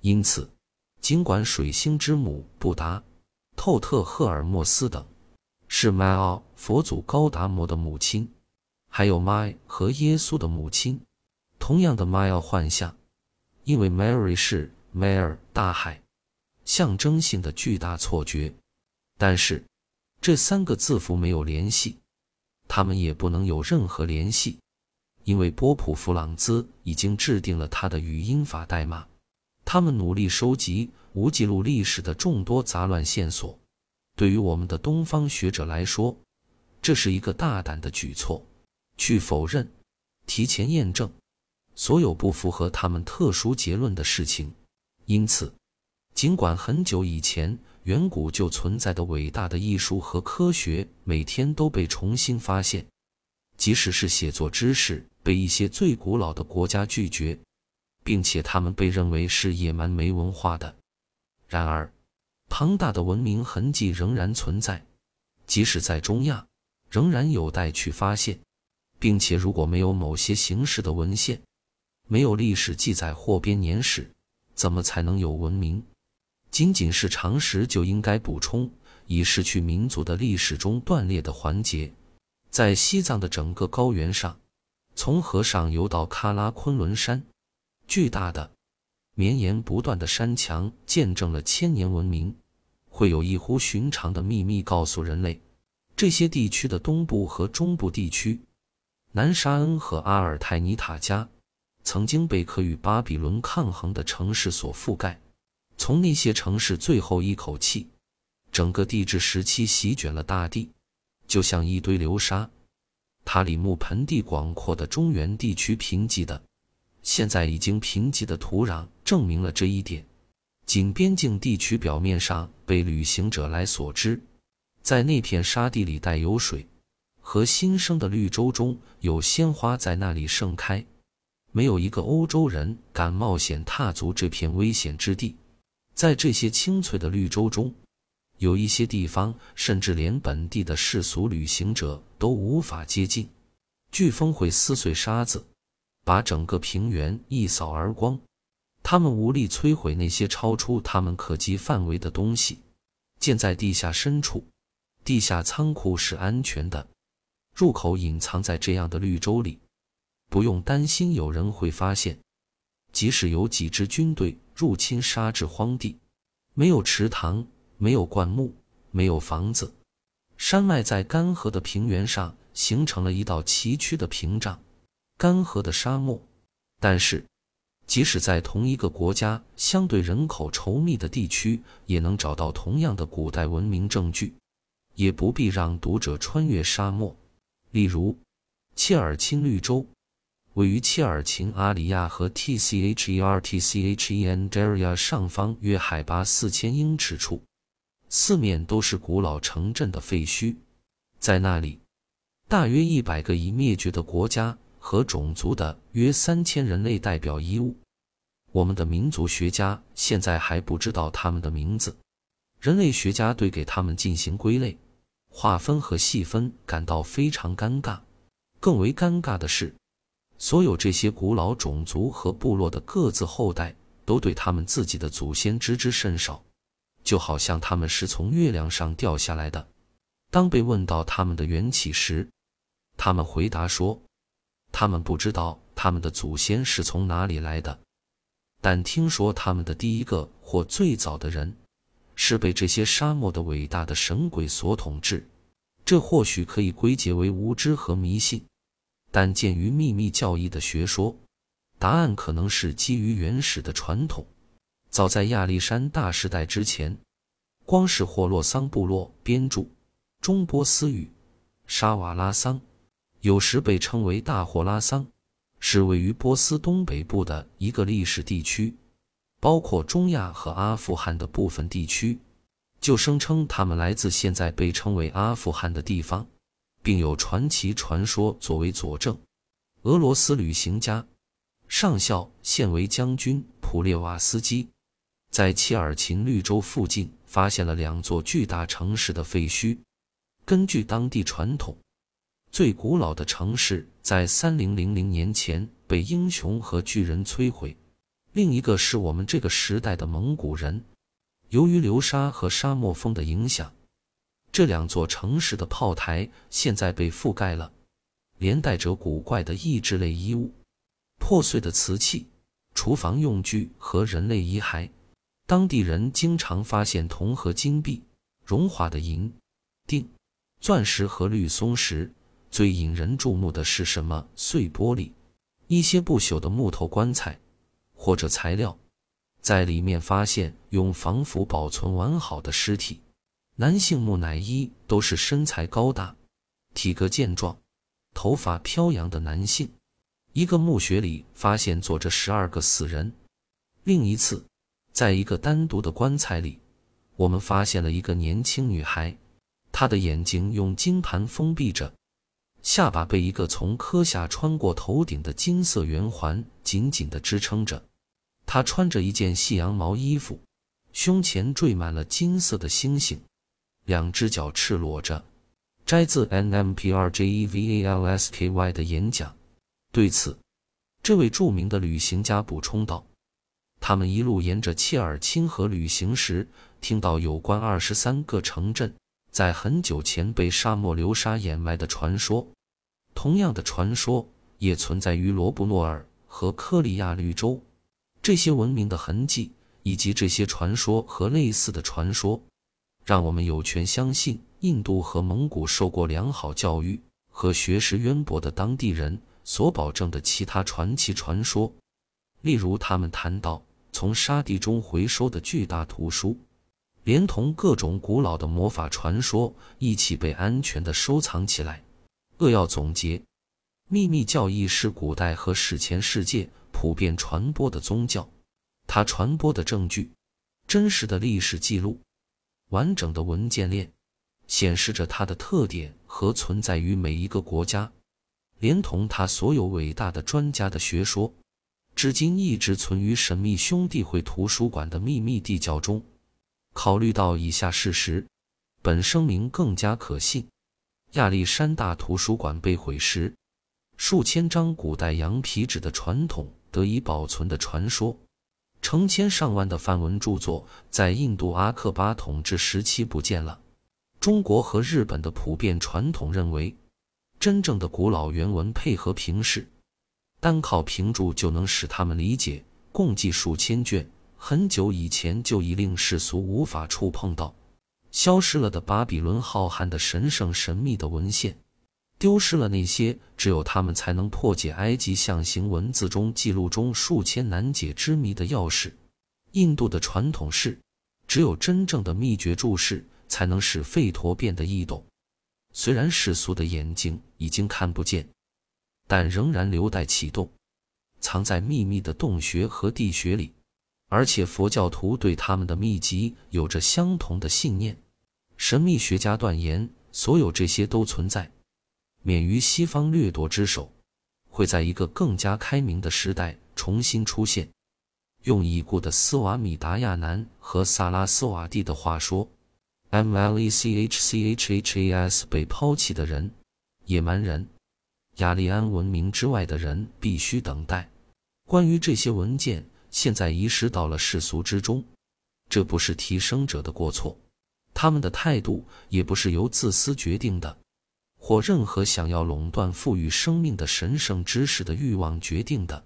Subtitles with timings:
[0.00, 0.50] 因此，
[1.00, 3.02] 尽管水星之母布达、
[3.56, 5.06] 透特赫尔墨斯等
[5.68, 8.28] 是迈奥佛祖高达摩的母亲，
[8.88, 11.00] 还有迈和耶稣的母亲，
[11.58, 12.96] 同样的迈奥幻象，
[13.64, 16.02] 因为 Mary 是 m a r 大海，
[16.64, 18.52] 象征性的巨大错觉。
[19.18, 19.62] 但是，
[20.22, 21.98] 这三个字符没有联系，
[22.66, 24.58] 他们也不能有任何联系，
[25.24, 29.06] 因为波普弗朗兹已经制定了他的语音法代码。
[29.72, 33.56] 他们努力收集无记录历史的众多杂乱线索。
[34.16, 36.18] 对于我们的东方学者来说，
[36.82, 38.44] 这是一个大胆的举措，
[38.96, 39.72] 去否认、
[40.26, 41.08] 提前验证
[41.76, 44.52] 所有不符合他们特殊结论的事情。
[45.04, 45.54] 因此，
[46.16, 52.84] 尽管很久以前远古就存在的伟大的艺术和科学每天都被重新发现，
[53.56, 57.38] 即使是写作知识被一些最古老的国家拒绝。
[58.02, 60.76] 并且他们被认为是野蛮没文化的。
[61.46, 61.92] 然而，
[62.48, 64.84] 庞大的文明痕迹仍然存在，
[65.46, 66.46] 即使在中亚，
[66.88, 68.38] 仍然有待去发现。
[68.98, 71.40] 并且，如果没有某些形式的文献，
[72.06, 74.10] 没有历史记载或编年史，
[74.54, 75.82] 怎么才能有文明？
[76.50, 78.70] 仅仅是常识就应该补充，
[79.06, 81.90] 以失去民族的历史中断裂的环节。
[82.50, 84.38] 在西藏的整个高原上，
[84.94, 87.24] 从河上游到喀拉昆仑山。
[87.90, 88.48] 巨大的、
[89.16, 92.32] 绵延不断的山墙见证了千年文明。
[92.88, 95.42] 会有异乎寻常的秘密告诉人类：
[95.96, 98.40] 这些地区的东部和中部地区，
[99.10, 101.28] 南沙恩和阿尔泰尼塔加，
[101.82, 105.20] 曾经被可与巴比伦抗衡的城市所覆盖。
[105.76, 107.88] 从那些城市最后一口气，
[108.52, 110.70] 整个地质时期席卷了大地，
[111.26, 112.48] 就像一堆流沙。
[113.24, 116.40] 塔里木盆地广阔的中原地区贫瘠的。
[117.02, 120.04] 现在已经贫瘠的土壤证明了这一点。
[120.66, 124.20] 仅边境地区表面上被旅行者来所知，
[124.82, 126.64] 在那片沙地里带有水
[127.20, 130.84] 和新生的绿洲中有鲜花在那里盛开。
[131.52, 135.34] 没有一个欧洲人敢冒险踏足这片危险之地。
[135.92, 137.74] 在这些清脆的绿洲中，
[138.38, 143.28] 有一些地方甚至连本地的世俗旅行者都无法接近。
[143.92, 145.44] 飓风会撕碎沙子。
[146.04, 148.18] 把整个平原一扫而光，
[148.82, 152.58] 他们无力摧毁那些超出他们可及范围的东西。
[153.18, 154.44] 建在地下深处，
[155.04, 156.88] 地下仓库是安全的，
[157.54, 159.58] 入口隐藏在这样的绿洲里，
[160.30, 162.18] 不用担心有人会发现。
[162.92, 165.98] 即使有几支军队入侵沙质荒地，
[166.54, 167.46] 没有池塘，
[167.76, 168.54] 没有灌木，
[168.90, 169.72] 没有房子，
[170.38, 174.58] 山脉在干涸的平原上形成了一道崎岖的屏障。
[175.20, 176.18] 干涸的沙漠，
[176.80, 177.22] 但是，
[177.86, 184.32] 即使在同一个国家相对人口稠密的地区，也能找到同样的古代文明证据，
[184.94, 187.14] 也不必让读者穿越沙漠。
[187.70, 188.16] 例如，
[188.74, 189.86] 切尔钦绿洲，
[190.54, 197.42] 位于切尔琴阿里亚和 T C H E R T C H E N Daria 上方约海拔四千英尺处，
[198.08, 200.56] 四面都是古老城镇的废墟，
[201.18, 201.78] 在那里，
[202.48, 204.56] 大约一百个已灭绝的国家。
[204.82, 207.76] 和种族的约三千人类代表遗物，
[208.50, 211.94] 我们的民族学家现在还不知道他们的名字。
[212.58, 214.76] 人类学家对给他们进行归类、
[215.28, 218.00] 划分和细分感到非常尴尬。
[218.58, 219.72] 更为尴尬的是，
[220.38, 226.42] 所有这些古老种族和部落的各自后代都对他们自己的祖先知之甚少，
[227.04, 229.68] 就好像他们是从月亮上掉下来的。
[230.30, 232.28] 当被问到他们的缘起时，
[232.96, 234.02] 他们回答说。
[234.72, 237.78] 他们不知道他们的祖先是从哪里来的，
[238.60, 241.56] 但听说他们的第一个或最早的人
[242.14, 245.28] 是被这些沙漠的伟大的神鬼所统治。
[245.84, 248.44] 这或许可以归结为无知和迷信，
[249.10, 251.16] 但鉴于秘密教义的学说，
[251.78, 254.24] 答案可能是基于原始的传统。
[254.90, 256.96] 早在亚历山大时代之前，
[257.64, 259.66] 光是霍洛桑部落编著
[260.20, 261.10] 中波斯语
[261.66, 262.60] 沙瓦拉桑。
[263.20, 265.06] 有时被称为大霍拉桑，
[265.58, 268.74] 是位于波斯东北部的一个历史地区，
[269.40, 272.18] 包括中亚和阿富汗的部分地区，
[272.80, 276.26] 就声称他们来自现在被称为阿富汗的地方，
[276.82, 279.18] 并有传奇传说作为佐证。
[279.82, 281.06] 俄罗斯旅行家、
[281.68, 284.66] 上校现为将军普列瓦斯基，
[285.30, 289.78] 在切尔琴绿洲附近发现了两座巨大城市的废墟。
[290.46, 291.76] 根据当地传统。
[292.52, 297.76] 最古老的城市在三零零零年前被英雄和巨人摧毁，
[298.32, 300.84] 另一个是我们这个时代的蒙古人。
[301.50, 303.72] 由于流沙和沙漠风的影响，
[304.50, 307.72] 这两座城市的炮台现在被覆盖了，
[308.38, 310.52] 连带着古怪的异质类衣物、
[311.20, 312.26] 破碎的瓷器、
[312.74, 314.90] 厨房用具和人类遗骸。
[315.46, 318.02] 当地人经常发现铜和金币、
[318.44, 319.32] 融化的银、
[319.86, 320.08] 锭、
[320.60, 322.12] 钻石和绿松石。
[322.50, 324.26] 最引人注目的是什么？
[324.34, 325.12] 碎玻璃，
[325.68, 327.38] 一些不朽的木头棺材
[327.94, 328.76] 或者材料，
[329.40, 333.00] 在里面发现用防腐保存完好的尸体。
[333.56, 336.16] 男性木乃伊都是身材高大、
[336.74, 337.56] 体格健壮、
[338.14, 339.70] 头发飘扬的男性。
[340.32, 343.12] 一个墓穴里发现坐着十二个死人。
[343.84, 344.44] 另一次，
[344.92, 346.58] 在一个单独的棺材里，
[347.16, 349.16] 我们发现了一个年轻女孩，
[349.70, 351.92] 她的眼睛用金盘封闭着。
[352.62, 357.82] 下巴被一个从颌下穿过头顶的金色圆环紧紧地支撑着。
[358.46, 360.40] 他穿着一件细羊毛衣服，
[360.92, 363.20] 胸前缀满了金色的星星，
[363.84, 365.24] 两只脚赤裸着。
[365.86, 369.34] 摘自 N M P R J E V A L S K Y 的演讲。
[369.90, 370.38] 对此，
[371.02, 373.04] 这位著名的旅行家补充道
[373.80, 376.46] ：“他们一路沿着切尔钦河旅行时，
[376.80, 378.94] 听到有关二十三个城镇。”
[379.30, 382.48] 在很久前被沙漠流沙掩埋的传说，
[383.14, 384.28] 同样的传说
[384.58, 387.62] 也存在于罗布诺尔和科里亚绿洲。
[388.20, 392.42] 这些文明的痕迹，以及这些传说和类似的传说，
[393.04, 397.00] 让我们有权相信，印度和蒙古受过良好教育
[397.30, 401.72] 和学识渊博的当地人所保证的其他传奇传说。
[402.42, 403.62] 例如，他们谈到
[403.92, 406.36] 从沙地中回收的巨大图书。
[407.04, 411.82] 连同各种古老的魔法传说一起被安全的收藏起来。
[412.38, 413.22] 扼要总结：
[413.88, 418.28] 秘密教义是古代和史前世界普遍传播的宗教，
[418.86, 420.10] 它传播的证据、
[420.66, 422.00] 真实的历史记录、
[422.70, 423.90] 完整的文件链，
[424.46, 427.90] 显示着它的特点和存在于每一个国家，
[428.58, 431.32] 连同它所有伟大的专家的学说，
[431.94, 436.02] 至今一直存于神秘兄弟会图书馆的秘密地窖中。
[436.72, 438.26] 考虑到以下事实，
[438.82, 440.46] 本声明更加可信。
[441.12, 443.34] 亚历山大图书馆被毁时，
[443.96, 448.16] 数千张古代羊皮纸的传统得以保存的传说，
[448.80, 453.60] 成千上万的梵文著作在印度阿克巴统治时期不见了。
[454.20, 456.74] 中国和日本的普遍传统认为，
[457.40, 459.66] 真正的古老原文配合评释，
[460.40, 464.08] 单靠评注就能使他们理解，共计数千卷。
[464.42, 467.54] 很久以前就已令世俗无法触碰到，
[468.10, 471.54] 消失了的巴比伦浩瀚的神圣神秘的文献，
[472.18, 478.90] 丢失了那些只有他们才能破解埃及象形文字中记录中数千难解之谜的钥匙。
[479.52, 480.80] 印度的传统是，
[481.28, 485.04] 只有真正的秘诀注释才能使吠陀变得易懂。
[485.74, 488.26] 虽然世俗的眼睛已经看不见，
[489.06, 490.50] 但仍然留待启动，
[491.20, 493.52] 藏在秘密的洞穴和地穴里。
[494.10, 497.96] 而且佛教徒对他们的秘籍有着相同的信念。
[498.56, 501.48] 神秘学家断言，所有这些都存在，
[502.22, 503.90] 免于西方掠夺之手，
[504.48, 507.68] 会在一个更加开明的时代重新出现。
[508.42, 512.46] 用已故的斯瓦米达亚南和萨拉斯瓦蒂的话说
[513.10, 516.50] ：“M L E C H C H H A S 被抛弃的人，
[517.04, 517.64] 野蛮人，
[518.38, 521.08] 雅利安文明之外的人必须等待。”
[521.68, 522.84] 关于这些文件。
[523.10, 525.04] 现在遗失到了世俗之中，
[525.68, 527.36] 这不是提升者的过错，
[527.92, 530.78] 他们的态度也不是由自私决定的，
[531.38, 536.04] 或任何想要垄断赋予生命的神圣知识的欲望决定的。